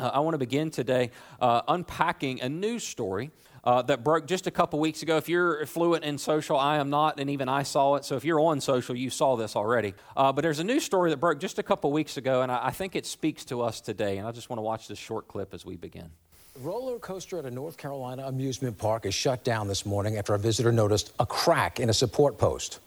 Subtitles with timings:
[0.00, 3.30] Uh, I want to begin today uh, unpacking a news story
[3.64, 5.18] uh, that broke just a couple weeks ago.
[5.18, 8.06] If you're fluent in social, I am not, and even I saw it.
[8.06, 9.92] So if you're on social, you saw this already.
[10.16, 12.68] Uh, but there's a news story that broke just a couple weeks ago, and I,
[12.68, 14.16] I think it speaks to us today.
[14.16, 16.08] And I just want to watch this short clip as we begin.
[16.58, 20.38] Roller coaster at a North Carolina amusement park is shut down this morning after a
[20.38, 22.80] visitor noticed a crack in a support post.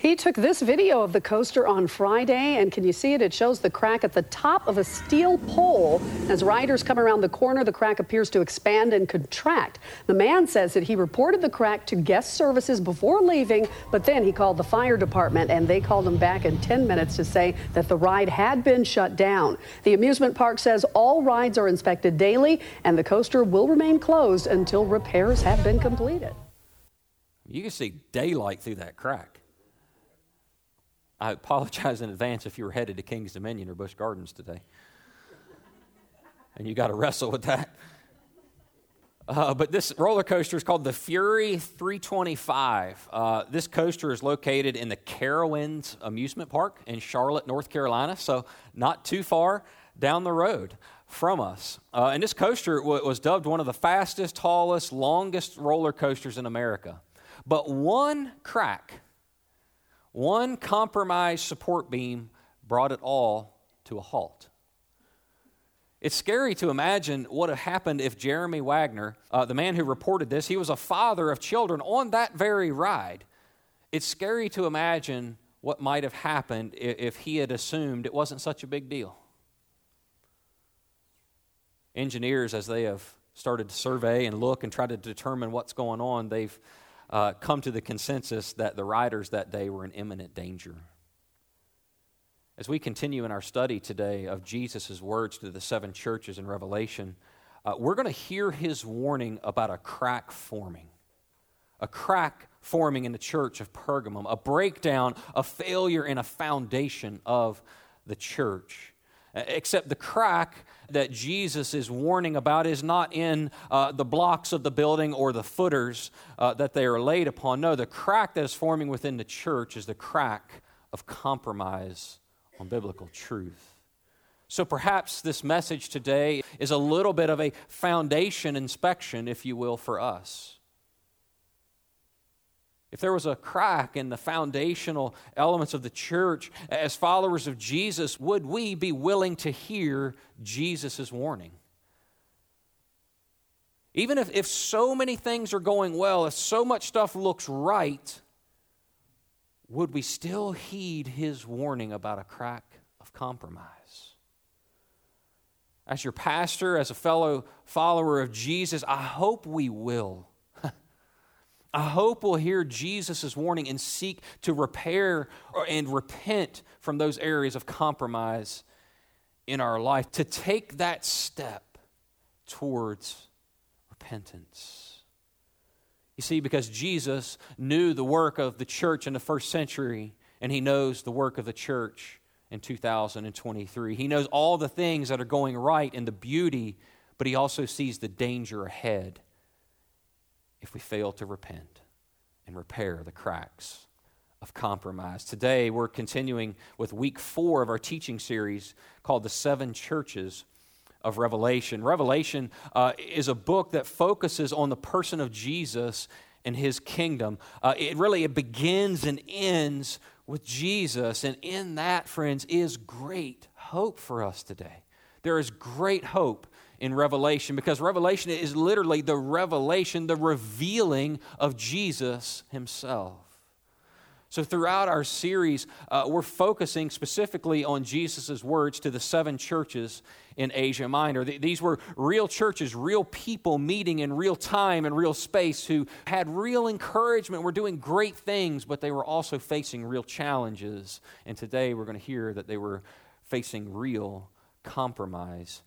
[0.00, 3.20] He took this video of the coaster on Friday, and can you see it?
[3.20, 6.00] It shows the crack at the top of a steel pole.
[6.30, 9.78] As riders come around the corner, the crack appears to expand and contract.
[10.06, 14.24] The man says that he reported the crack to guest services before leaving, but then
[14.24, 17.54] he called the fire department, and they called him back in 10 minutes to say
[17.74, 19.58] that the ride had been shut down.
[19.82, 24.46] The amusement park says all rides are inspected daily, and the coaster will remain closed
[24.46, 26.32] until repairs have been completed.
[27.46, 29.39] You can see daylight through that crack.
[31.20, 34.60] I apologize in advance if you were headed to Kings Dominion or Busch Gardens today.
[36.56, 37.74] And you got to wrestle with that.
[39.28, 43.08] Uh, but this roller coaster is called the Fury 325.
[43.12, 48.44] Uh, this coaster is located in the Carowinds Amusement Park in Charlotte, North Carolina, so
[48.74, 49.62] not too far
[49.96, 50.76] down the road
[51.06, 51.78] from us.
[51.94, 56.36] Uh, and this coaster w- was dubbed one of the fastest, tallest, longest roller coasters
[56.36, 57.00] in America.
[57.46, 59.00] But one crack
[60.12, 62.30] one compromised support beam
[62.66, 64.48] brought it all to a halt.
[66.00, 70.30] It's scary to imagine what had happened if Jeremy Wagner, uh, the man who reported
[70.30, 73.24] this, he was a father of children on that very ride.
[73.92, 78.62] It's scary to imagine what might have happened if he had assumed it wasn't such
[78.62, 79.18] a big deal.
[81.94, 86.00] Engineers, as they have started to survey and look and try to determine what's going
[86.00, 86.58] on, they've
[87.10, 90.76] uh, come to the consensus that the riders that day were in imminent danger.
[92.56, 96.46] As we continue in our study today of Jesus' words to the seven churches in
[96.46, 97.16] Revelation,
[97.64, 100.88] uh, we're going to hear his warning about a crack forming.
[101.80, 107.20] A crack forming in the church of Pergamum, a breakdown, a failure in a foundation
[107.24, 107.62] of
[108.06, 108.92] the church.
[109.34, 114.62] Except the crack that Jesus is warning about is not in uh, the blocks of
[114.62, 117.60] the building or the footers uh, that they are laid upon.
[117.60, 120.62] No, the crack that is forming within the church is the crack
[120.92, 122.18] of compromise
[122.58, 123.74] on biblical truth.
[124.48, 129.56] So perhaps this message today is a little bit of a foundation inspection, if you
[129.56, 130.59] will, for us.
[132.92, 137.56] If there was a crack in the foundational elements of the church as followers of
[137.56, 141.52] Jesus, would we be willing to hear Jesus' warning?
[143.94, 148.20] Even if, if so many things are going well, if so much stuff looks right,
[149.68, 152.64] would we still heed his warning about a crack
[153.00, 154.14] of compromise?
[155.86, 160.29] As your pastor, as a fellow follower of Jesus, I hope we will.
[161.72, 165.28] I hope we'll hear Jesus' warning and seek to repair
[165.68, 168.64] and repent from those areas of compromise
[169.46, 171.78] in our life, to take that step
[172.46, 173.28] towards
[173.90, 174.98] repentance.
[176.16, 180.52] You see, because Jesus knew the work of the church in the first century, and
[180.52, 183.94] he knows the work of the church in 2023.
[183.94, 186.76] He knows all the things that are going right and the beauty,
[187.18, 189.20] but he also sees the danger ahead
[190.60, 191.80] if we fail to repent
[192.46, 193.86] and repair the cracks
[194.42, 195.24] of compromise.
[195.24, 200.44] Today, we're continuing with week four of our teaching series called The Seven Churches
[201.02, 201.84] of Revelation.
[201.84, 206.08] Revelation uh, is a book that focuses on the person of Jesus
[206.44, 207.38] and his kingdom.
[207.62, 211.24] Uh, it really it begins and ends with Jesus.
[211.24, 214.84] And in that, friends, is great hope for us today.
[215.22, 216.46] There is great hope
[216.80, 223.30] in Revelation because Revelation is literally the revelation, the revealing of Jesus himself.
[224.32, 230.04] So, throughout our series, uh, we're focusing specifically on Jesus' words to the seven churches
[230.36, 231.24] in Asia Minor.
[231.24, 236.30] These were real churches, real people meeting in real time and real space who had
[236.30, 241.00] real encouragement, were doing great things, but they were also facing real challenges.
[241.26, 242.84] And today we're going to hear that they were
[243.24, 244.30] facing real
[244.62, 245.62] compromise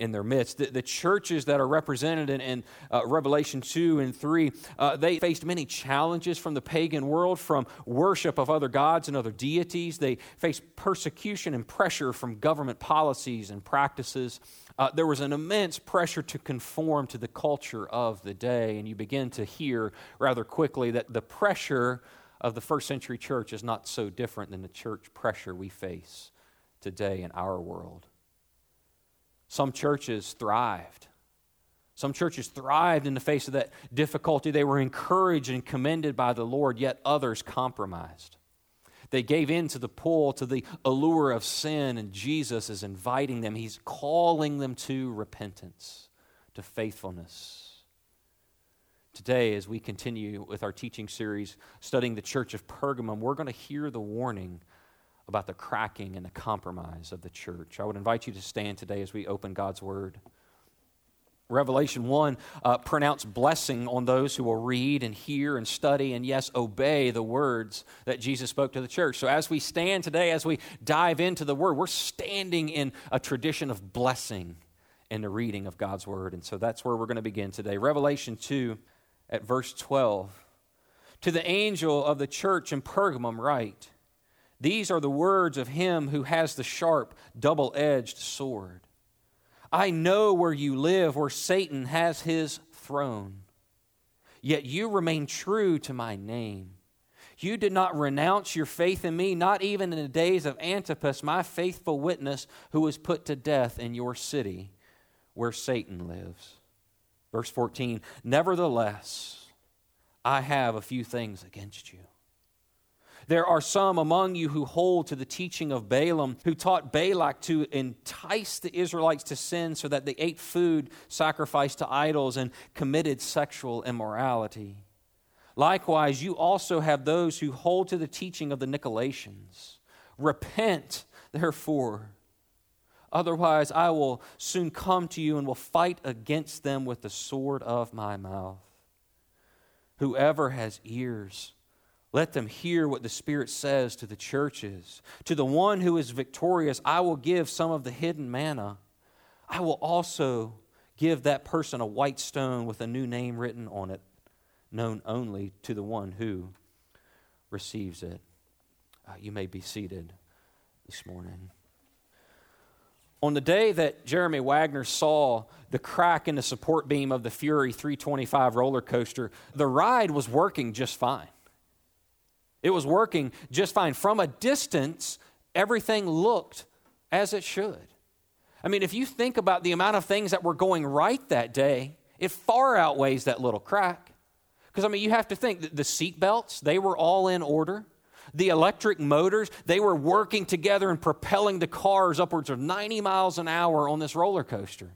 [0.00, 0.58] in their midst.
[0.58, 5.18] The, the, churches that are represented in, in uh, Revelation 2 and 3, uh, they
[5.18, 9.98] faced many challenges from the pagan world, from worship of other gods and other deities.
[9.98, 14.40] They faced persecution and pressure from government policies and practices.
[14.78, 18.88] Uh, there was an immense pressure to conform to the culture of the day, and
[18.88, 22.02] you begin to hear rather quickly that the pressure
[22.40, 26.30] of the first century church is not so different than the church pressure we face
[26.80, 28.06] today in our world.
[29.50, 31.08] Some churches thrived.
[31.96, 34.52] Some churches thrived in the face of that difficulty.
[34.52, 38.36] They were encouraged and commended by the Lord, yet others compromised.
[39.10, 43.40] They gave in to the pull, to the allure of sin, and Jesus is inviting
[43.40, 43.56] them.
[43.56, 46.08] He's calling them to repentance,
[46.54, 47.82] to faithfulness.
[49.14, 53.48] Today, as we continue with our teaching series studying the church of Pergamum, we're going
[53.48, 54.60] to hear the warning
[55.30, 57.80] about the cracking and the compromise of the church.
[57.80, 60.20] I would invite you to stand today as we open God's Word.
[61.48, 66.24] Revelation 1 uh, pronounce blessing on those who will read and hear and study and,
[66.26, 69.18] yes, obey the words that Jesus spoke to the church.
[69.18, 73.18] So, as we stand today, as we dive into the Word, we're standing in a
[73.18, 74.56] tradition of blessing
[75.10, 76.34] in the reading of God's Word.
[76.34, 77.76] And so that's where we're going to begin today.
[77.78, 78.78] Revelation 2
[79.28, 80.30] at verse 12.
[81.22, 83.90] To the angel of the church in Pergamum, write,
[84.60, 88.82] these are the words of him who has the sharp, double edged sword.
[89.72, 93.42] I know where you live, where Satan has his throne.
[94.42, 96.72] Yet you remain true to my name.
[97.38, 101.22] You did not renounce your faith in me, not even in the days of Antipas,
[101.22, 104.72] my faithful witness, who was put to death in your city
[105.32, 106.56] where Satan lives.
[107.32, 109.46] Verse 14 Nevertheless,
[110.22, 112.00] I have a few things against you
[113.30, 117.40] there are some among you who hold to the teaching of Balaam, who taught Balak
[117.42, 122.50] to entice the Israelites to sin so that they ate food sacrificed to idols and
[122.74, 124.78] committed sexual immorality.
[125.54, 129.76] Likewise, you also have those who hold to the teaching of the Nicolaitans.
[130.18, 132.10] Repent, therefore.
[133.12, 137.62] Otherwise, I will soon come to you and will fight against them with the sword
[137.62, 138.58] of my mouth.
[139.98, 141.52] Whoever has ears,
[142.12, 145.00] let them hear what the Spirit says to the churches.
[145.26, 148.78] To the one who is victorious, I will give some of the hidden manna.
[149.48, 150.54] I will also
[150.96, 154.00] give that person a white stone with a new name written on it,
[154.72, 156.48] known only to the one who
[157.50, 158.20] receives it.
[159.08, 160.12] Uh, you may be seated
[160.86, 161.50] this morning.
[163.22, 167.30] On the day that Jeremy Wagner saw the crack in the support beam of the
[167.30, 171.28] Fury 325 roller coaster, the ride was working just fine.
[172.62, 173.94] It was working just fine.
[173.94, 175.18] From a distance,
[175.54, 176.64] everything looked
[177.10, 177.88] as it should.
[178.62, 181.54] I mean, if you think about the amount of things that were going right that
[181.54, 184.12] day, it far outweighs that little crack.
[184.66, 187.42] Because, I mean, you have to think that the seat belts, they were all in
[187.42, 187.86] order.
[188.34, 193.38] The electric motors, they were working together and propelling the cars upwards of 90 miles
[193.38, 194.92] an hour on this roller coaster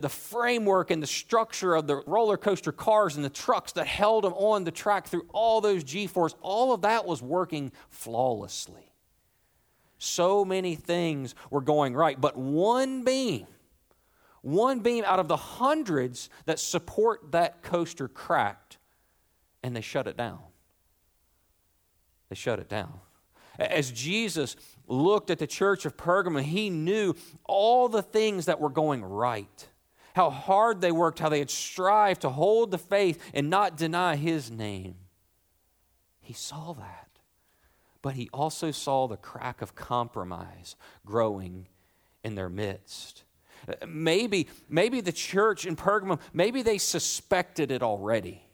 [0.00, 4.24] the framework and the structure of the roller coaster cars and the trucks that held
[4.24, 8.92] them on the track through all those G force, all of that was working flawlessly.
[9.98, 13.46] So many things were going right, but one beam,
[14.42, 18.78] one beam out of the hundreds that support that coaster cracked,
[19.62, 20.40] and they shut it down.
[22.28, 23.00] They shut it down.
[23.58, 24.56] As Jesus
[24.88, 29.68] looked at the church of Pergamum, he knew all the things that were going right
[30.14, 34.16] how hard they worked, how they had strived to hold the faith and not deny
[34.16, 34.94] his name.
[36.20, 37.08] He saw that.
[38.00, 41.66] But he also saw the crack of compromise growing
[42.22, 43.24] in their midst.
[43.86, 48.46] Maybe, maybe the church in Pergamum, maybe they suspected it already.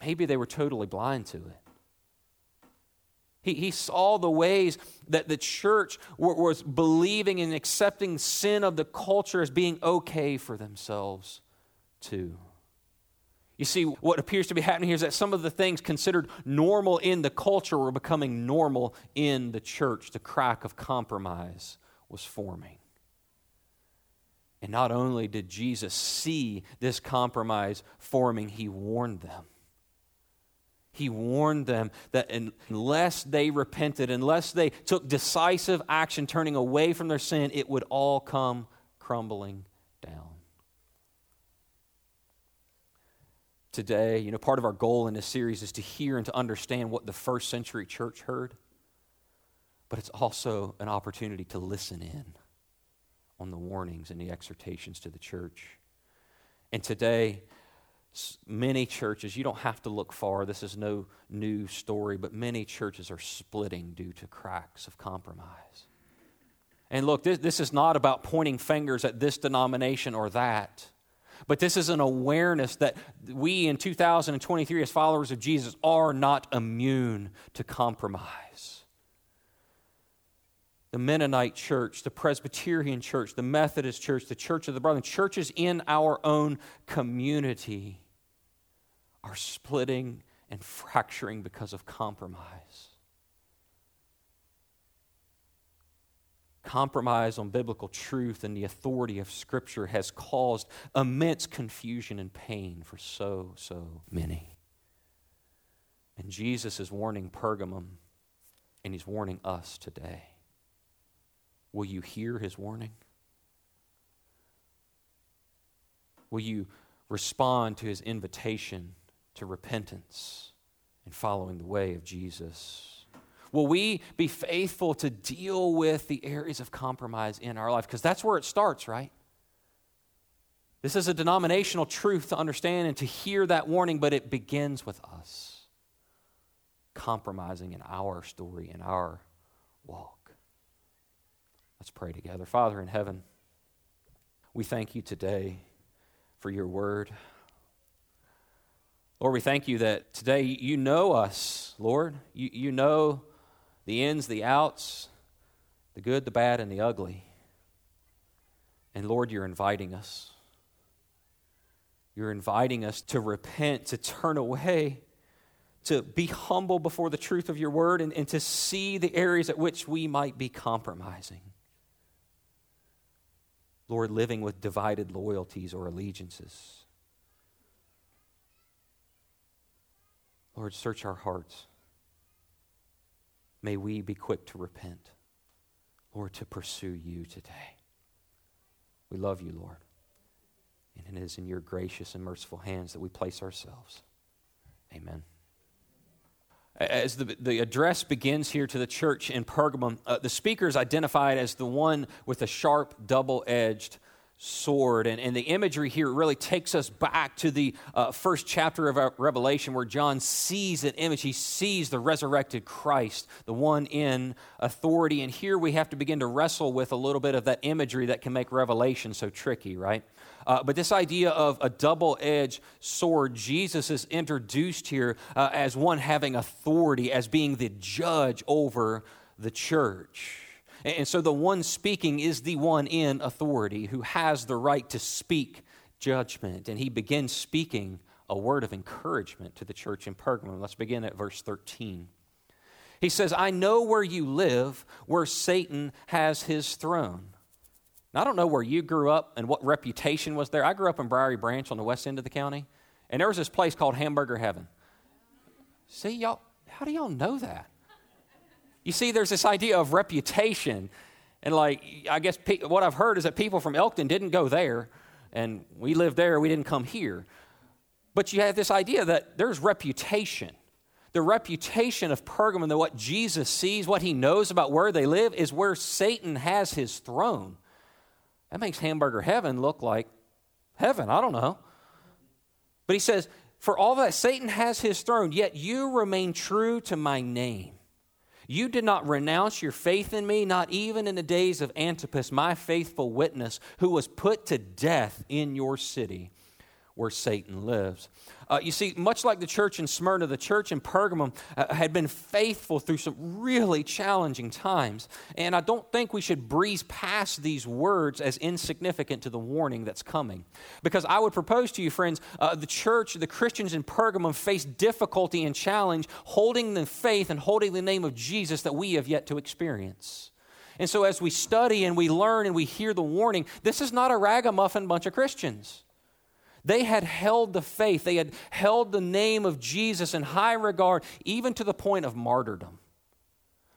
[0.00, 1.65] Maybe they were totally blind to it.
[3.46, 4.76] He, he saw the ways
[5.08, 10.56] that the church was believing and accepting sin of the culture as being okay for
[10.56, 11.40] themselves,
[12.00, 12.36] too.
[13.56, 16.28] You see, what appears to be happening here is that some of the things considered
[16.44, 20.10] normal in the culture were becoming normal in the church.
[20.10, 22.78] The crack of compromise was forming.
[24.60, 29.44] And not only did Jesus see this compromise forming, he warned them.
[30.96, 37.08] He warned them that unless they repented, unless they took decisive action turning away from
[37.08, 38.66] their sin, it would all come
[38.98, 39.66] crumbling
[40.00, 40.36] down.
[43.76, 44.18] today.
[44.20, 46.90] You know, part of our goal in this series is to hear and to understand
[46.90, 48.54] what the first century church heard,
[49.90, 52.24] but it's also an opportunity to listen in
[53.38, 55.78] on the warnings and the exhortations to the church.
[56.72, 57.42] And today,
[58.46, 62.64] many churches, you don't have to look far, this is no new story, but many
[62.64, 65.86] churches are splitting due to cracks of compromise.
[66.90, 70.90] And look, this, this is not about pointing fingers at this denomination or that.
[71.46, 72.96] But this is an awareness that
[73.30, 78.84] we in 2023, as followers of Jesus, are not immune to compromise.
[80.92, 85.52] The Mennonite church, the Presbyterian church, the Methodist church, the Church of the Brethren, churches
[85.54, 88.00] in our own community
[89.26, 92.96] are splitting and fracturing because of compromise.
[96.66, 102.82] compromise on biblical truth and the authority of Scripture has caused immense confusion and pain
[102.84, 104.56] for so, so many.
[106.18, 107.86] And Jesus is warning Pergamum,
[108.84, 110.24] and he's warning us today.
[111.72, 112.92] Will you hear his warning?
[116.30, 116.66] Will you
[117.08, 118.94] respond to his invitation
[119.36, 120.52] to repentance
[121.04, 123.06] and following the way of Jesus?
[123.52, 127.86] Will we be faithful to deal with the areas of compromise in our life?
[127.86, 129.10] Because that's where it starts, right?
[130.82, 134.84] This is a denominational truth to understand and to hear that warning, but it begins
[134.84, 135.66] with us
[136.94, 139.20] compromising in our story, in our
[139.86, 140.32] walk.
[141.78, 142.46] Let's pray together.
[142.46, 143.22] Father in heaven,
[144.54, 145.58] we thank you today
[146.40, 147.10] for your word.
[149.18, 152.16] Lord, we thank you that today you know us, Lord.
[152.34, 153.22] You, you know
[153.86, 155.08] the ins, the outs,
[155.94, 157.24] the good, the bad, and the ugly.
[158.94, 160.30] And Lord, you're inviting us.
[162.14, 165.00] You're inviting us to repent, to turn away,
[165.84, 169.48] to be humble before the truth of your word, and, and to see the areas
[169.48, 171.40] at which we might be compromising.
[173.88, 176.85] Lord, living with divided loyalties or allegiances.
[180.56, 181.66] Lord, search our hearts.
[183.62, 185.10] May we be quick to repent,
[186.14, 187.76] Lord, to pursue you today.
[189.10, 189.76] We love you, Lord.
[191.06, 194.02] And it is in your gracious and merciful hands that we place ourselves.
[194.94, 195.22] Amen.
[196.78, 200.76] As the, the address begins here to the church in Pergamum, uh, the speaker is
[200.76, 203.98] identified as the one with a sharp, double edged
[204.38, 205.06] sword.
[205.06, 209.14] And, and the imagery here really takes us back to the uh, first chapter of
[209.18, 211.22] Revelation where John sees an image.
[211.22, 215.22] He sees the resurrected Christ, the one in authority.
[215.22, 218.06] And here we have to begin to wrestle with a little bit of that imagery
[218.06, 220.04] that can make Revelation so tricky, right?
[220.46, 225.76] Uh, but this idea of a double edged sword, Jesus is introduced here uh, as
[225.76, 229.02] one having authority, as being the judge over
[229.38, 230.45] the church.
[230.84, 234.98] And so the one speaking is the one in authority who has the right to
[234.98, 235.62] speak
[235.98, 236.68] judgment.
[236.68, 240.60] And he begins speaking a word of encouragement to the church in Pergamum.
[240.60, 242.08] Let's begin at verse 13.
[243.00, 247.28] He says, I know where you live, where Satan has his throne.
[248.14, 250.64] Now, I don't know where you grew up and what reputation was there.
[250.64, 252.64] I grew up in Briery Branch on the west end of the county,
[253.10, 254.68] and there was this place called Hamburger Heaven.
[255.88, 257.68] See, y'all, how do y'all know that?
[258.86, 260.90] You see, there's this idea of reputation.
[261.42, 264.48] And, like, I guess pe- what I've heard is that people from Elkton didn't go
[264.48, 264.90] there,
[265.32, 267.26] and we lived there, we didn't come here.
[268.14, 270.52] But you have this idea that there's reputation.
[271.14, 275.34] The reputation of Pergamum, that what Jesus sees, what he knows about where they live,
[275.34, 277.56] is where Satan has his throne.
[278.52, 280.06] That makes hamburger heaven look like
[280.76, 281.10] heaven.
[281.10, 281.58] I don't know.
[282.86, 283.28] But he says,
[283.58, 287.75] For all that Satan has his throne, yet you remain true to my name.
[288.46, 292.30] You did not renounce your faith in me, not even in the days of Antipas,
[292.30, 296.30] my faithful witness, who was put to death in your city.
[296.96, 298.08] Where Satan lives.
[298.48, 301.92] Uh, you see, much like the church in Smyrna, the church in Pergamum uh, had
[301.92, 305.06] been faithful through some really challenging times.
[305.36, 309.84] And I don't think we should breeze past these words as insignificant to the warning
[309.84, 310.46] that's coming.
[310.82, 314.78] Because I would propose to you, friends, uh, the church, the Christians in Pergamum faced
[314.78, 319.06] difficulty and challenge holding the faith and holding the name of Jesus that we have
[319.06, 320.30] yet to experience.
[320.78, 323.92] And so, as we study and we learn and we hear the warning, this is
[323.92, 325.82] not a ragamuffin bunch of Christians.
[326.66, 331.04] They had held the faith, they had held the name of Jesus in high regard,
[331.24, 332.80] even to the point of martyrdom.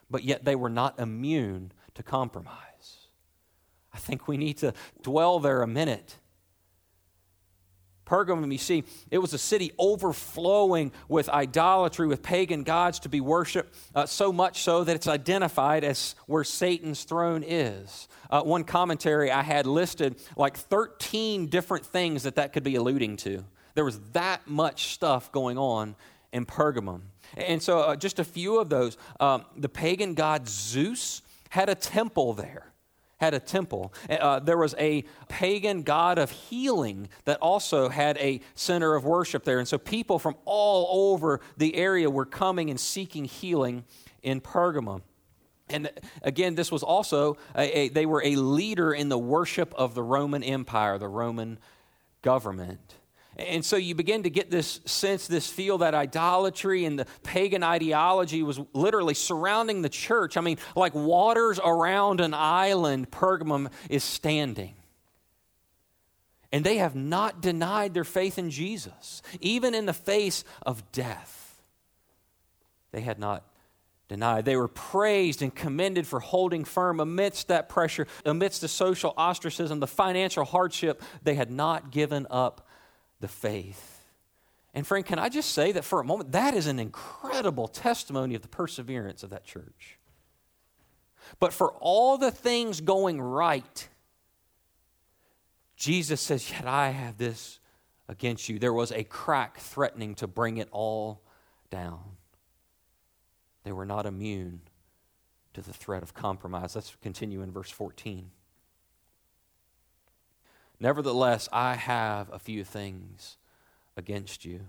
[0.10, 3.08] But yet they were not immune to compromise.
[3.94, 6.18] I think we need to dwell there a minute.
[8.10, 13.22] Pergamum, you see, it was a city overflowing with idolatry, with pagan gods to be
[13.22, 18.08] worshiped, uh, so much so that it's identified as where Satan's throne is.
[18.32, 23.18] Uh, one commentary I had listed like 13 different things that that could be alluding
[23.18, 23.46] to.
[23.76, 25.96] There was that much stuff going on
[26.34, 27.02] in Pergamum.
[27.38, 28.98] And so, uh, just a few of those.
[29.20, 32.72] Um, the pagan god Zeus had a temple there.
[33.20, 33.94] Had a temple.
[34.10, 39.44] Uh, there was a pagan god of healing that also had a center of worship
[39.44, 39.60] there.
[39.60, 43.84] And so, people from all over the area were coming and seeking healing
[44.24, 45.02] in Pergamum.
[45.70, 45.92] And
[46.24, 50.04] again, this was also, a, a, they were a leader in the worship of the
[50.04, 51.60] Roman Empire, the Roman
[52.22, 52.96] government.
[53.48, 57.64] And so you begin to get this sense, this feel that idolatry and the pagan
[57.64, 60.36] ideology was literally surrounding the church.
[60.36, 64.76] I mean, like waters around an island, Pergamum is standing.
[66.52, 71.62] And they have not denied their faith in Jesus, even in the face of death.
[72.92, 73.46] They had not
[74.10, 74.44] denied.
[74.44, 79.80] They were praised and commended for holding firm amidst that pressure, amidst the social ostracism,
[79.80, 81.02] the financial hardship.
[81.24, 82.66] They had not given up
[83.20, 84.00] the faith.
[84.74, 88.36] And, friend, can I just say that for a moment, that is an incredible testimony
[88.36, 89.98] of the perseverance of that church.
[91.40, 93.90] But for all the things going right,
[95.76, 97.60] Jesus says, Yet I have this
[98.08, 98.60] against you.
[98.60, 101.22] There was a crack threatening to bring it all
[101.70, 102.02] down.
[103.64, 104.62] They were not immune
[105.54, 106.76] to the threat of compromise.
[106.76, 108.32] Let's continue in verse 14.
[110.80, 113.38] Nevertheless, I have a few things
[113.98, 114.62] against you.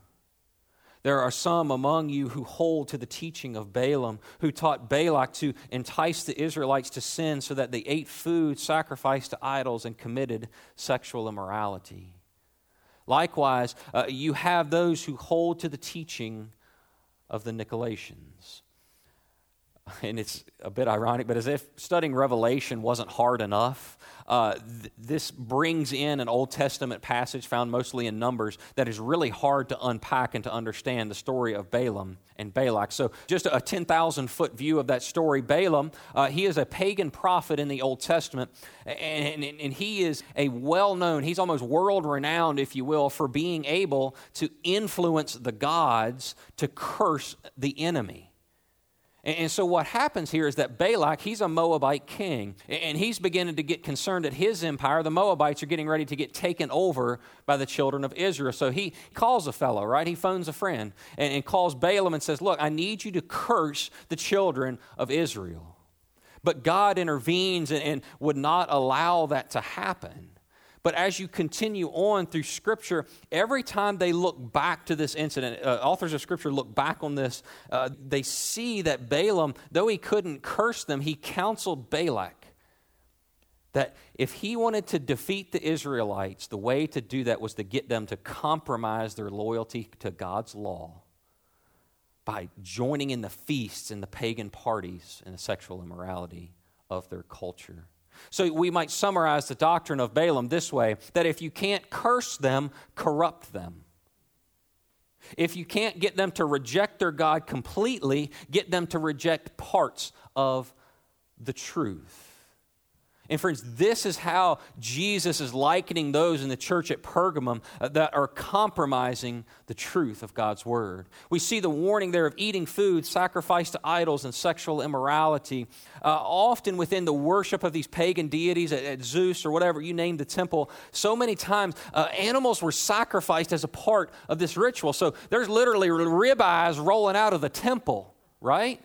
[1.03, 5.33] There are some among you who hold to the teaching of Balaam, who taught Balak
[5.35, 9.96] to entice the Israelites to sin so that they ate food sacrificed to idols and
[9.96, 12.16] committed sexual immorality.
[13.07, 16.53] Likewise, uh, you have those who hold to the teaching
[17.31, 18.61] of the Nicolaitans
[20.03, 23.99] and it's a bit ironic, but as if studying Revelation wasn't hard enough,
[24.31, 29.01] uh, th- this brings in an Old Testament passage found mostly in Numbers that is
[29.01, 32.93] really hard to unpack and to understand the story of Balaam and Balak.
[32.93, 37.11] So, just a 10,000 foot view of that story Balaam, uh, he is a pagan
[37.11, 38.53] prophet in the Old Testament,
[38.87, 43.11] and, and, and he is a well known, he's almost world renowned, if you will,
[43.11, 48.30] for being able to influence the gods to curse the enemy.
[49.22, 53.56] And so what happens here is that Balak, he's a Moabite king, and he's beginning
[53.56, 57.20] to get concerned that his empire, the Moabites, are getting ready to get taken over
[57.44, 58.52] by the children of Israel.
[58.52, 60.06] So he calls a fellow, right?
[60.06, 63.90] He phones a friend and, calls Balaam and says, Look, I need you to curse
[64.09, 65.76] the children of Israel.
[66.42, 70.30] But God intervenes and would not allow that to happen.
[70.83, 75.62] But as you continue on through Scripture, every time they look back to this incident,
[75.62, 79.99] uh, authors of Scripture look back on this, uh, they see that Balaam, though he
[79.99, 82.47] couldn't curse them, he counseled Balak
[83.73, 87.62] that if he wanted to defeat the Israelites, the way to do that was to
[87.62, 91.03] get them to compromise their loyalty to God's law
[92.25, 96.53] by joining in the feasts and the pagan parties and the sexual immorality
[96.88, 97.87] of their culture.
[98.28, 102.37] So we might summarize the doctrine of Balaam this way that if you can't curse
[102.37, 103.85] them, corrupt them.
[105.37, 110.12] If you can't get them to reject their God completely, get them to reject parts
[110.37, 110.72] of
[111.38, 112.30] the truth.
[113.31, 117.88] And friends, this is how Jesus is likening those in the church at Pergamum uh,
[117.90, 121.09] that are compromising the truth of God's word.
[121.31, 125.69] We see the warning there of eating food sacrificed to idols and sexual immorality.
[126.05, 129.95] Uh, often within the worship of these pagan deities at, at, Zeus or whatever you
[129.95, 134.57] name the temple, so many times uh, animals were sacrificed as a part of this
[134.57, 134.93] ritual.
[134.93, 138.83] So there's literally ribeyes rolling out of the temple, right?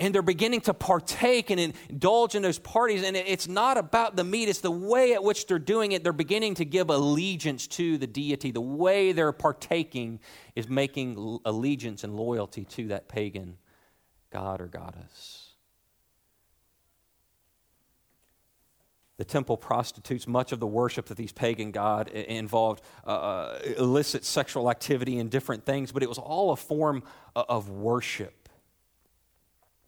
[0.00, 3.02] And they're beginning to partake and indulge in those parties.
[3.02, 6.04] And it's not about the meat, it's the way at which they're doing it.
[6.04, 8.52] They're beginning to give allegiance to the deity.
[8.52, 10.20] The way they're partaking
[10.54, 13.56] is making allegiance and loyalty to that pagan
[14.30, 15.46] god or goddess.
[19.16, 24.24] The temple prostitutes much of the worship that these pagan god involved uh, uh, illicit
[24.24, 27.02] sexual activity and different things, but it was all a form
[27.34, 28.37] of worship.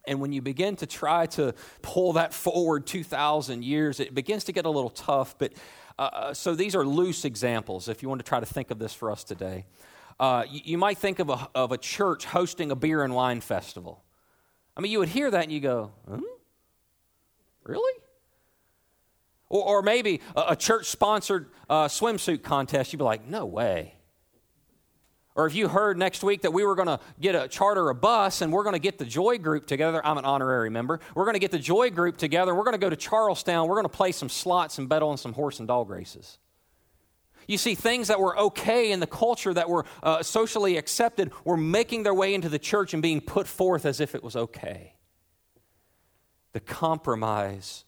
[0.05, 4.51] And when you begin to try to pull that forward 2,000 years, it begins to
[4.51, 5.37] get a little tough.
[5.37, 5.53] But
[5.99, 8.79] uh, uh, so these are loose examples if you want to try to think of
[8.79, 9.65] this for us today.
[10.19, 13.41] Uh, you, you, might think of a, of a church hosting a beer and wine
[13.41, 14.03] festival.
[14.75, 16.21] I mean, you would hear that and you go, hmm?
[17.63, 17.99] Really?
[19.49, 23.95] Or, or maybe a, a church sponsored uh, swimsuit contest, you'd be like, no way.
[25.41, 27.95] Or if you heard next week that we were going to get a charter a
[27.95, 30.99] bus and we're going to get the Joy group together, I'm an honorary member.
[31.15, 32.53] We're going to get the Joy group together.
[32.53, 33.67] We're going to go to Charles Town.
[33.67, 36.37] We're going to play some slots and bet on some horse and dog races.
[37.47, 41.57] You see, things that were okay in the culture that were uh, socially accepted were
[41.57, 44.93] making their way into the church and being put forth as if it was okay.
[46.53, 47.83] The compromise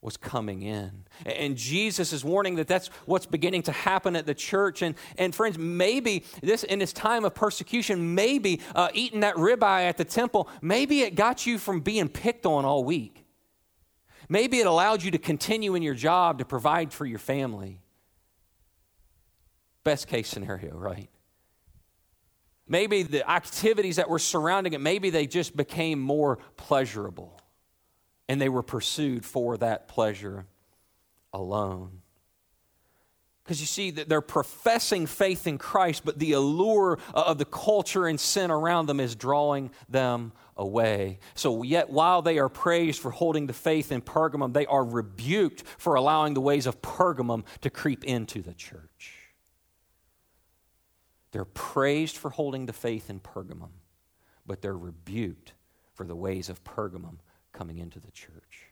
[0.00, 1.04] was coming in.
[1.26, 4.82] And Jesus is warning that that's what's beginning to happen at the church.
[4.82, 9.88] And, and friends, maybe this, in this time of persecution, maybe uh, eating that ribeye
[9.88, 13.24] at the temple, maybe it got you from being picked on all week.
[14.28, 17.80] Maybe it allowed you to continue in your job to provide for your family.
[19.82, 21.08] Best case scenario, right?
[22.68, 27.37] Maybe the activities that were surrounding it, maybe they just became more pleasurable
[28.28, 30.46] and they were pursued for that pleasure
[31.32, 32.02] alone.
[33.42, 38.06] Because you see, that they're professing faith in Christ, but the allure of the culture
[38.06, 41.18] and sin around them is drawing them away.
[41.34, 45.62] So, yet while they are praised for holding the faith in Pergamum, they are rebuked
[45.78, 49.14] for allowing the ways of Pergamum to creep into the church.
[51.32, 53.70] They're praised for holding the faith in Pergamum,
[54.46, 55.54] but they're rebuked
[55.94, 57.16] for the ways of Pergamum
[57.58, 58.70] coming into the church.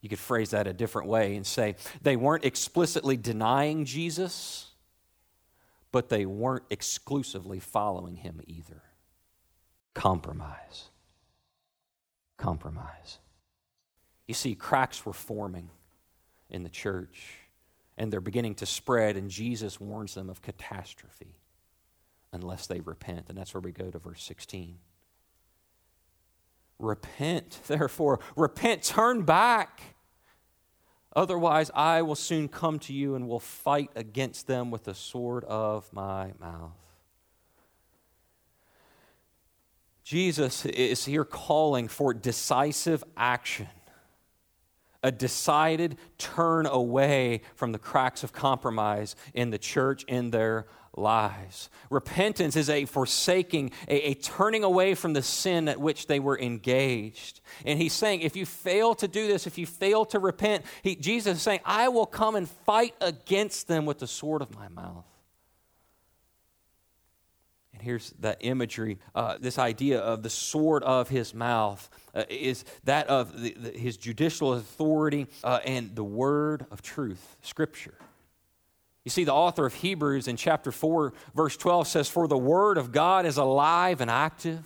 [0.00, 4.66] You could phrase that a different way and say they weren't explicitly denying Jesus,
[5.92, 8.82] but they weren't exclusively following him either.
[9.94, 10.90] Compromise.
[12.36, 13.18] Compromise.
[14.26, 15.70] You see, cracks were forming
[16.50, 17.38] in the church,
[17.96, 21.36] and they're beginning to spread, and Jesus warns them of catastrophe
[22.32, 23.26] unless they repent.
[23.28, 24.78] And that's where we go to verse 16.
[26.78, 29.80] Repent, therefore, repent, turn back.
[31.16, 35.44] Otherwise, I will soon come to you and will fight against them with the sword
[35.44, 36.72] of my mouth.
[40.02, 43.68] Jesus is here calling for decisive action,
[45.04, 51.68] a decided turn away from the cracks of compromise in the church, in their lives.
[51.90, 56.38] Repentance is a forsaking, a, a, turning away from the sin at which they were
[56.38, 57.40] engaged.
[57.66, 60.96] And he's saying, if you fail to do this, if you fail to repent, he,
[60.96, 64.68] Jesus is saying, I will come and fight against them with the sword of my
[64.68, 65.04] mouth.
[67.84, 73.06] Here's that imagery uh, this idea of the sword of his mouth uh, is that
[73.08, 77.94] of the, the, his judicial authority uh, and the word of truth, Scripture.
[79.04, 82.78] You see, the author of Hebrews in chapter 4, verse 12 says, For the word
[82.78, 84.64] of God is alive and active,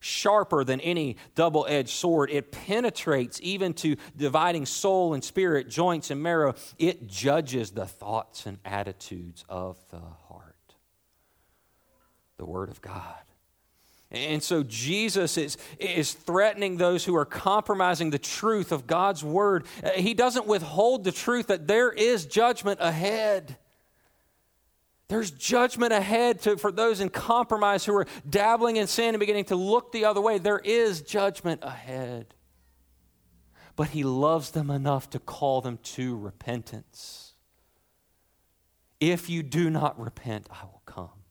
[0.00, 2.30] sharper than any double edged sword.
[2.30, 6.54] It penetrates even to dividing soul and spirit, joints and marrow.
[6.78, 10.00] It judges the thoughts and attitudes of the.
[12.38, 13.22] The word of God.
[14.12, 19.64] And so Jesus is, is threatening those who are compromising the truth of God's word.
[19.82, 23.56] Uh, he doesn't withhold the truth that there is judgment ahead.
[25.08, 29.46] There's judgment ahead to, for those in compromise who are dabbling in sin and beginning
[29.46, 30.36] to look the other way.
[30.36, 32.34] There is judgment ahead.
[33.76, 37.32] But he loves them enough to call them to repentance.
[39.00, 41.21] If you do not repent, I will come.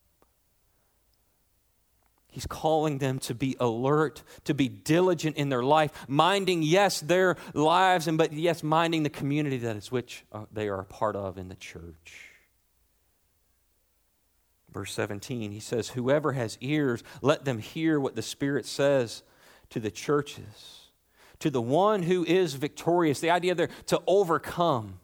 [2.32, 7.36] He's calling them to be alert, to be diligent in their life, minding, yes, their
[7.54, 11.18] lives, and but yes, minding the community that is which uh, they are a part
[11.18, 12.30] of in the church.
[14.72, 19.24] Verse 17, he says, Whoever has ears, let them hear what the Spirit says
[19.70, 20.88] to the churches.
[21.40, 25.00] To the one who is victorious, the idea there to overcome.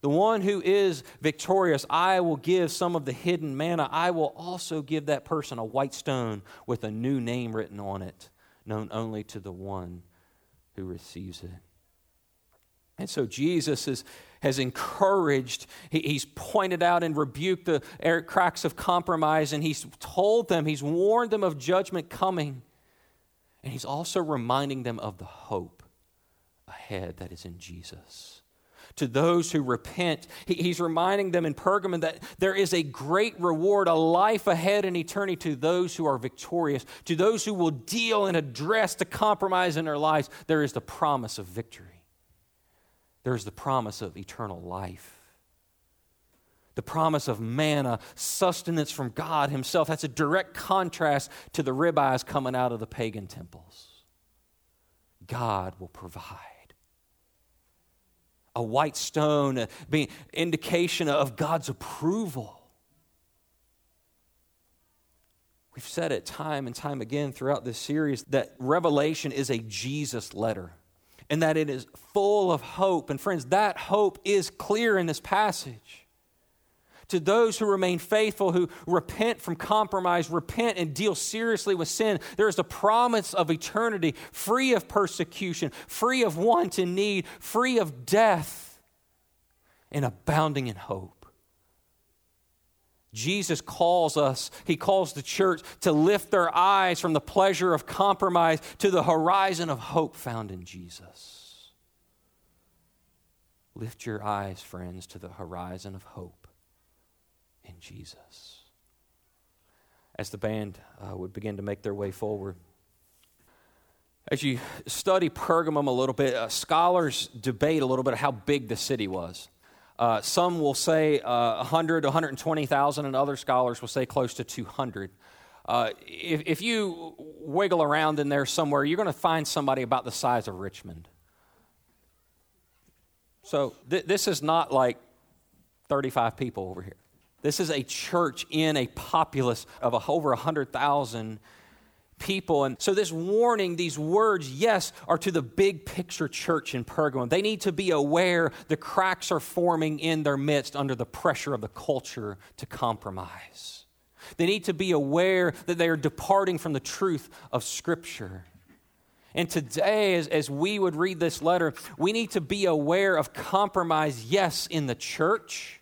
[0.00, 3.88] The one who is victorious, I will give some of the hidden manna.
[3.90, 8.02] I will also give that person a white stone with a new name written on
[8.02, 8.30] it
[8.68, 10.02] known only to the one
[10.76, 11.50] who receives it.
[12.98, 14.04] And so Jesus is,
[14.40, 17.80] has encouraged, he, he's pointed out and rebuked the
[18.26, 22.62] cracks of compromise, and he's told them, he's warned them of judgment coming.
[23.64, 25.82] And he's also reminding them of the hope
[26.66, 28.37] ahead that is in Jesus.
[28.98, 33.38] To those who repent, he, he's reminding them in Pergamum that there is a great
[33.40, 37.70] reward, a life ahead in eternity to those who are victorious, to those who will
[37.70, 40.30] deal and address the compromise in their lives.
[40.46, 41.98] There is the promise of victory
[43.28, 45.14] there's the promise of eternal life.
[46.76, 49.88] The promise of manna, sustenance from God Himself.
[49.88, 54.04] That's a direct contrast to the ribeyes coming out of the pagan temples.
[55.26, 56.38] God will provide.
[58.58, 62.60] A white stone being indication of God's approval.
[65.76, 70.34] We've said it time and time again throughout this series that Revelation is a Jesus
[70.34, 70.72] letter
[71.30, 73.10] and that it is full of hope.
[73.10, 76.07] And friends, that hope is clear in this passage.
[77.08, 82.20] To those who remain faithful, who repent from compromise, repent and deal seriously with sin,
[82.36, 87.78] there is the promise of eternity, free of persecution, free of want and need, free
[87.78, 88.78] of death,
[89.90, 91.14] and abounding in hope.
[93.14, 97.86] Jesus calls us, he calls the church to lift their eyes from the pleasure of
[97.86, 101.72] compromise to the horizon of hope found in Jesus.
[103.74, 106.37] Lift your eyes, friends, to the horizon of hope
[107.80, 108.62] Jesus.
[110.16, 112.56] As the band uh, would begin to make their way forward,
[114.30, 118.68] as you study Pergamum a little bit, uh, scholars debate a little bit how big
[118.68, 119.48] the city was.
[119.98, 125.10] Uh, some will say uh, 100, 120,000, and other scholars will say close to 200.
[125.66, 130.04] Uh, if, if you wiggle around in there somewhere, you're going to find somebody about
[130.04, 131.08] the size of Richmond.
[133.42, 134.98] So th- this is not like
[135.88, 136.96] 35 people over here.
[137.42, 141.38] This is a church in a populace of a, over 100,000
[142.18, 142.64] people.
[142.64, 147.30] And so, this warning, these words, yes, are to the big picture church in Pergamum.
[147.30, 151.54] They need to be aware the cracks are forming in their midst under the pressure
[151.54, 153.84] of the culture to compromise.
[154.36, 158.44] They need to be aware that they are departing from the truth of Scripture.
[159.34, 163.32] And today, as, as we would read this letter, we need to be aware of
[163.32, 165.77] compromise, yes, in the church,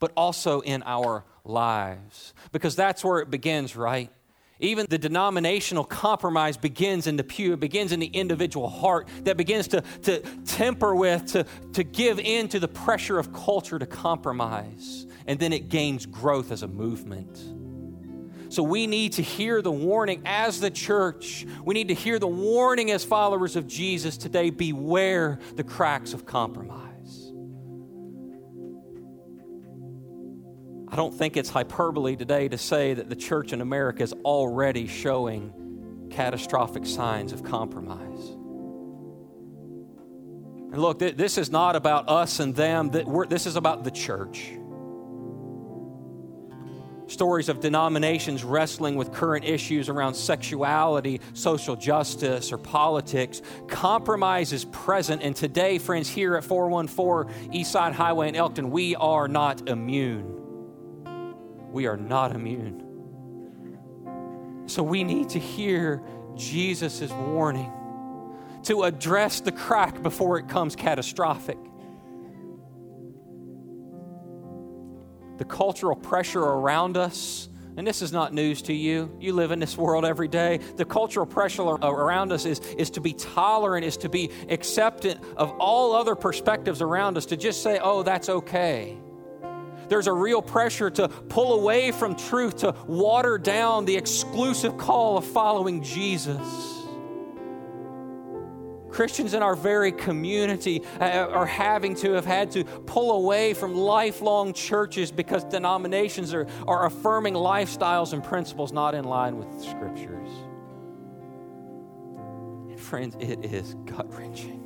[0.00, 2.34] but also in our lives.
[2.50, 4.10] Because that's where it begins, right?
[4.58, 9.36] Even the denominational compromise begins in the pew, it begins in the individual heart that
[9.38, 13.86] begins to, to temper with, to, to give in to the pressure of culture to
[13.86, 15.06] compromise.
[15.26, 17.38] And then it gains growth as a movement.
[18.52, 21.46] So we need to hear the warning as the church.
[21.64, 26.26] We need to hear the warning as followers of Jesus today beware the cracks of
[26.26, 26.89] compromise.
[30.92, 34.88] I don't think it's hyperbole today to say that the church in America is already
[34.88, 38.30] showing catastrophic signs of compromise.
[40.72, 42.90] And look, this is not about us and them,
[43.28, 44.50] this is about the church.
[47.06, 53.42] Stories of denominations wrestling with current issues around sexuality, social justice, or politics.
[53.68, 59.28] Compromise is present, and today, friends, here at 414 Eastside Highway in Elkton, we are
[59.28, 60.39] not immune
[61.70, 62.86] we are not immune.
[64.66, 66.02] So we need to hear
[66.36, 67.72] Jesus' warning
[68.64, 71.58] to address the crack before it comes catastrophic.
[75.38, 79.16] The cultural pressure around us, and this is not news to you.
[79.18, 80.60] You live in this world every day.
[80.76, 85.50] The cultural pressure around us is, is to be tolerant, is to be acceptant of
[85.58, 88.98] all other perspectives around us, to just say, oh, that's okay
[89.90, 95.18] there's a real pressure to pull away from truth, to water down the exclusive call
[95.18, 96.38] of following Jesus.
[98.88, 103.74] Christians in our very community uh, are having to have had to pull away from
[103.74, 109.64] lifelong churches because denominations are, are affirming lifestyles and principles not in line with the
[109.64, 110.28] scriptures.
[112.68, 114.59] And friends, it is gut wrenching.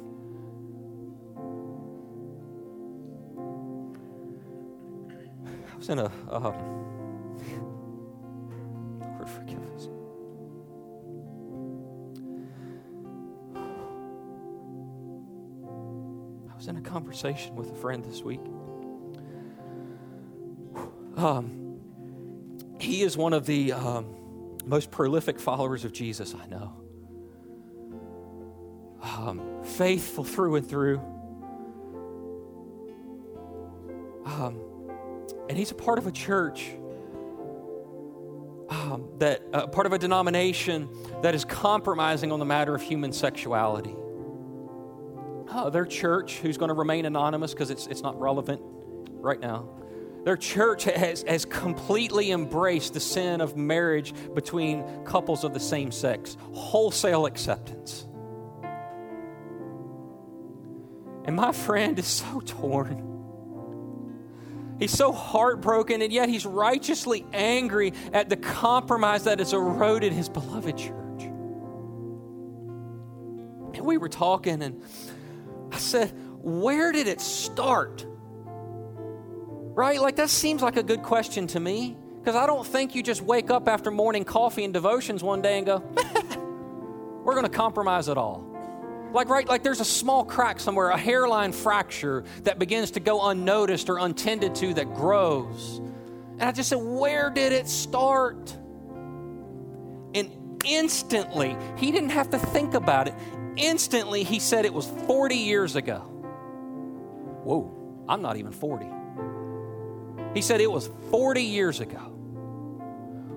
[5.85, 6.11] Was in a.
[6.31, 6.55] Um,
[9.01, 9.89] Lord, forgive us.
[16.51, 18.41] I was in a conversation with a friend this week.
[21.17, 21.79] Um,
[22.81, 26.73] he is one of the um, most prolific followers of Jesus I know.
[29.03, 31.01] um, faithful through and through.
[35.55, 36.73] And he's a part of a church
[38.71, 40.89] um, that uh, part of a denomination
[41.23, 43.95] that is compromising on the matter of human sexuality.
[45.49, 48.61] Uh, their church, who's going to remain anonymous because it's, it's not relevant
[49.11, 49.69] right now,
[50.25, 55.93] their church has, has completely embraced the sin of marriage between couples of the same
[55.93, 58.09] sex, wholesale acceptance.
[61.25, 63.14] And my friend is so torn.
[64.79, 70.29] He's so heartbroken, and yet he's righteously angry at the compromise that has eroded his
[70.29, 71.23] beloved church.
[73.75, 74.83] And we were talking, and
[75.71, 78.05] I said, Where did it start?
[78.07, 80.01] Right?
[80.01, 83.23] Like, that seems like a good question to me, because I don't think you just
[83.23, 85.79] wake up after morning coffee and devotions one day and go,
[87.25, 88.54] We're going to compromise it all.
[89.15, 93.29] Like, right, like there's a small crack somewhere, a hairline fracture that begins to go
[93.29, 95.81] unnoticed or untended to that grows.
[96.33, 98.57] And I just said, Where did it start?
[100.17, 103.15] And instantly, he didn't have to think about it.
[103.57, 106.01] Instantly, he said it was 40 years ago.
[107.45, 108.87] Whoa, I'm not even 40.
[110.35, 112.14] He said it was 40 years ago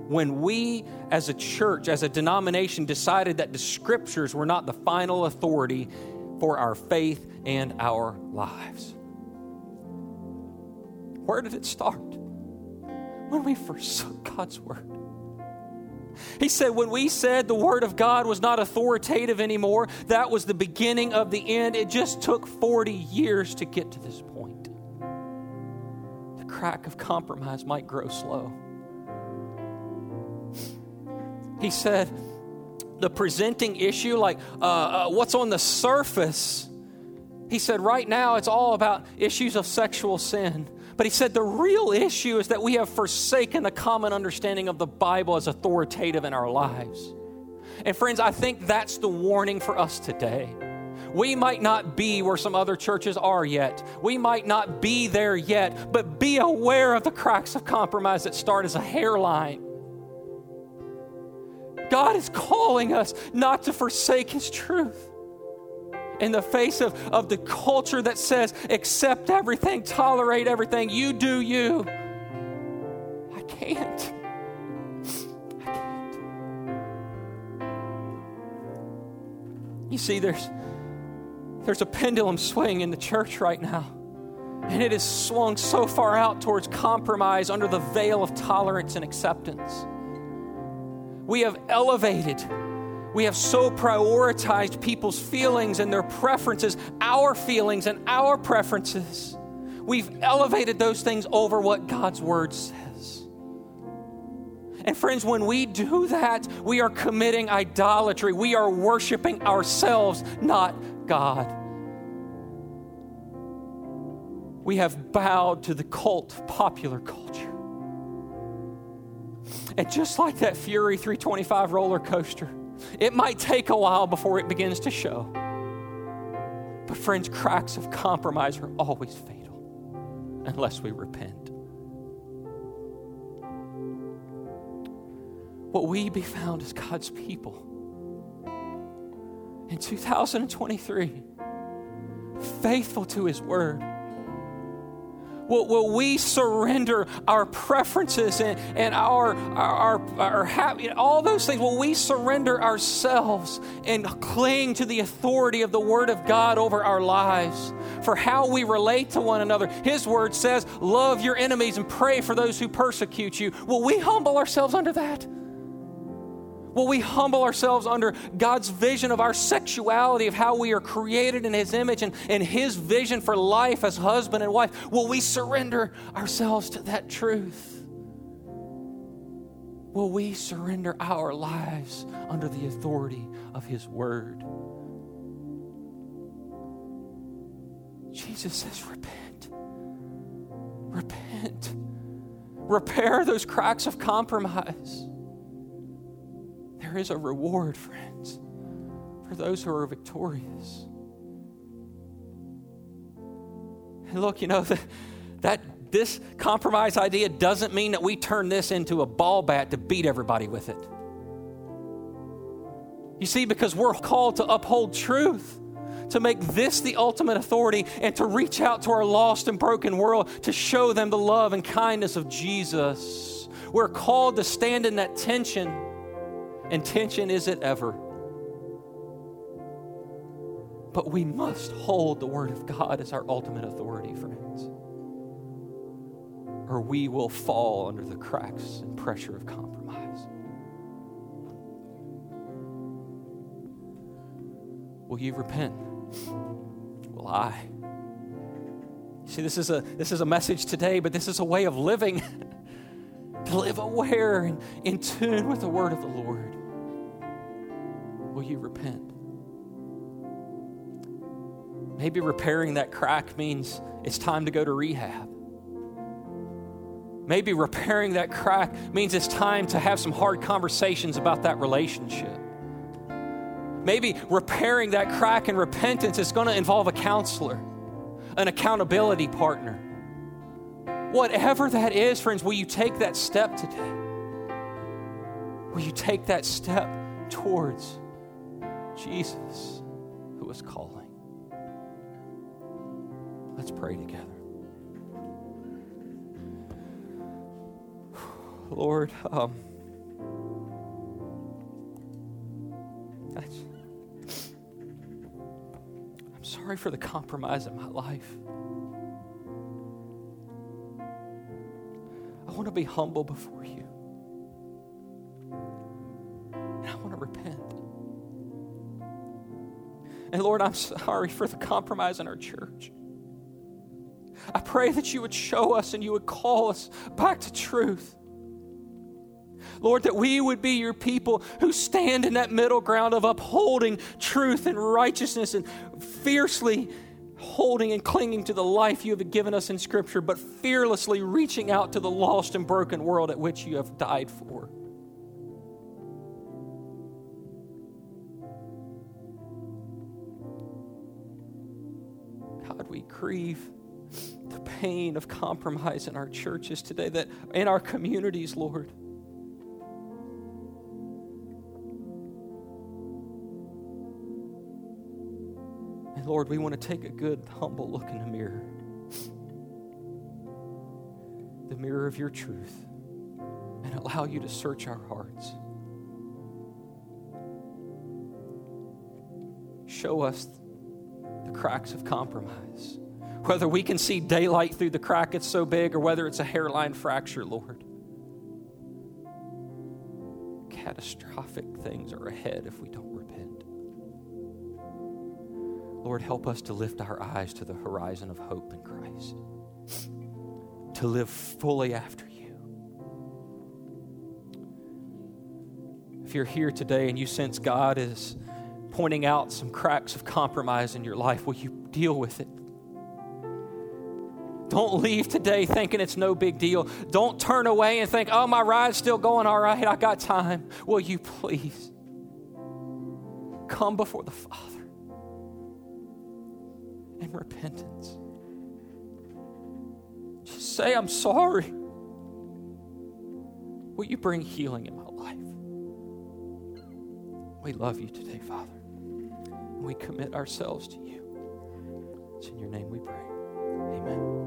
[0.08, 4.74] when we as a church, as a denomination, decided that the scriptures were not the
[4.74, 5.89] final authority
[6.39, 8.93] for our faith and our lives.
[11.26, 12.00] Where did it start?
[12.00, 14.89] When we forsook God's word.
[16.39, 20.46] He said, when we said the Word of God was not authoritative anymore, that was
[20.46, 21.76] the beginning of the end.
[21.76, 24.70] It just took 40 years to get to this point.
[26.39, 28.54] The crack of compromise might grow slow.
[31.60, 32.10] He said,
[33.00, 36.67] the presenting issue, like uh, uh, what's on the surface,
[37.50, 40.67] he said, right now it's all about issues of sexual sin.
[40.96, 44.80] But he said the real issue is that we have forsaken the common understanding of
[44.80, 47.13] the Bible as authoritative in our lives.
[47.86, 50.50] And friends, I think that's the warning for us today.
[51.13, 53.88] We might not be where some other churches are yet.
[54.02, 58.34] We might not be there yet, but be aware of the cracks of compromise that
[58.34, 59.66] start as a hairline
[61.89, 65.10] God is calling us not to forsake His truth.
[66.19, 71.39] In the face of, of the culture that says, accept everything, tolerate everything, you do
[71.41, 71.86] you.
[73.36, 74.13] I can't.
[75.62, 76.17] I can't.
[79.91, 80.50] You see, there's,
[81.65, 83.93] there's a pendulum swing in the church right now.
[84.63, 89.06] And it has swung so far out towards compromise under the veil of tolerance and
[89.06, 89.86] acceptance.
[91.28, 92.42] We have elevated,
[93.13, 99.38] we have so prioritized people's feelings and their preferences, our feelings and our preferences.
[99.82, 103.24] We've elevated those things over what God's word says.
[104.86, 108.32] And friends, when we do that, we are committing idolatry.
[108.32, 111.54] We are worshiping ourselves, not God.
[114.63, 117.57] We have bowed to the cult popular culture.
[119.78, 122.50] And just like that Fury 325 roller coaster,
[123.00, 125.32] it might take a while before it begins to show.
[126.88, 131.52] But, friends, cracks of compromise are always fatal unless we repent.
[135.72, 137.63] What we be found as God's people
[139.70, 141.24] in 2023,
[142.62, 143.84] faithful to His word
[145.47, 151.45] Will, will we surrender our preferences and, and our, our, our, our happy, all those
[151.45, 151.62] things?
[151.62, 156.83] Will we surrender ourselves and cling to the authority of the Word of God over
[156.83, 159.67] our lives for how we relate to one another?
[159.67, 163.51] His Word says, Love your enemies and pray for those who persecute you.
[163.65, 165.37] Will we humble ourselves under that?
[166.78, 171.44] Will we humble ourselves under God's vision of our sexuality, of how we are created
[171.44, 174.92] in His image and, and His vision for life as husband and wife?
[174.92, 177.84] Will we surrender ourselves to that truth?
[178.46, 184.44] Will we surrender our lives under the authority of His Word?
[188.13, 189.50] Jesus says, Repent.
[190.94, 191.73] Repent.
[192.54, 195.08] Repair those cracks of compromise.
[196.88, 198.40] There is a reward, friends,
[199.27, 200.85] for those who are victorious.
[204.08, 204.79] And look, you know, that,
[205.42, 209.77] that this compromise idea doesn't mean that we turn this into a ball bat to
[209.77, 210.77] beat everybody with it.
[213.19, 215.60] You see, because we're called to uphold truth,
[216.12, 219.98] to make this the ultimate authority, and to reach out to our lost and broken
[219.98, 223.50] world to show them the love and kindness of Jesus.
[223.73, 225.87] We're called to stand in that tension,
[226.70, 227.92] and tension is it ever.
[230.94, 234.63] But we must hold the Word of God as our ultimate authority, friends.
[236.70, 240.28] Or we will fall under the cracks and pressure of compromise.
[245.08, 245.74] Will you repent?
[247.13, 247.70] Will I?
[249.26, 251.78] See, this is a this is a message today, but this is a way of
[251.78, 252.22] living.
[253.48, 256.56] to live aware and in tune with the word of the Lord.
[258.38, 259.02] Will you repent?
[261.98, 265.27] Maybe repairing that crack means it's time to go to rehab.
[267.25, 272.40] Maybe repairing that crack means it's time to have some hard conversations about that relationship.
[273.83, 277.60] Maybe repairing that crack and repentance is going to involve a counselor,
[278.38, 279.79] an accountability partner.
[281.12, 283.94] Whatever that is, friends, will you take that step today?
[285.73, 286.88] Will you take that step
[287.31, 287.98] towards
[288.98, 289.81] Jesus
[290.39, 291.08] who is calling?
[293.56, 294.25] Let's pray together.
[298.69, 299.54] Lord, um,
[306.35, 308.37] I'm sorry for the compromise in my life.
[312.48, 313.83] I want to be humble before you.
[316.54, 317.87] And I want to repent.
[320.32, 322.92] And Lord, I'm sorry for the compromise in our church.
[324.54, 328.15] I pray that you would show us and you would call us back to truth.
[329.82, 334.00] Lord, that we would be your people who stand in that middle ground of upholding
[334.19, 335.67] truth and righteousness and
[336.23, 336.90] fiercely
[337.38, 341.69] holding and clinging to the life you have given us in Scripture, but fearlessly reaching
[341.69, 344.69] out to the lost and broken world at which you have died for.
[353.20, 353.70] Grieve
[354.50, 358.92] the pain of compromise in our churches today, that in our communities, Lord.
[366.15, 368.63] And Lord, we want to take a good, humble look in the mirror.
[371.70, 372.86] The mirror of your truth,
[373.84, 375.52] and allow you to search our hearts.
[379.88, 380.48] Show us
[381.46, 383.00] the cracks of compromise.
[383.48, 386.43] Whether we can see daylight through the crack it's so big, or whether it's a
[386.43, 387.81] hairline fracture, Lord.
[390.69, 393.63] Catastrophic things are ahead if we don't repent.
[396.04, 399.37] Lord, help us to lift our eyes to the horizon of hope in Christ,
[400.95, 402.54] to live fully after you.
[406.25, 408.35] If you're here today and you sense God is
[408.91, 412.50] pointing out some cracks of compromise in your life, will you deal with it?
[414.78, 416.84] Don't leave today thinking it's no big deal.
[417.10, 419.88] Don't turn away and think, oh, my ride's still going all right.
[419.88, 420.69] I got time.
[420.86, 421.92] Will you please
[423.67, 424.78] come before the Father?
[427.21, 428.17] in repentance.
[430.44, 431.71] Just say, I'm sorry.
[433.96, 435.38] Will you bring healing in my life?
[437.63, 438.80] We love you today, Father.
[439.80, 442.36] We commit ourselves to you.
[442.38, 443.15] It's in your name we pray.
[443.98, 444.46] Amen.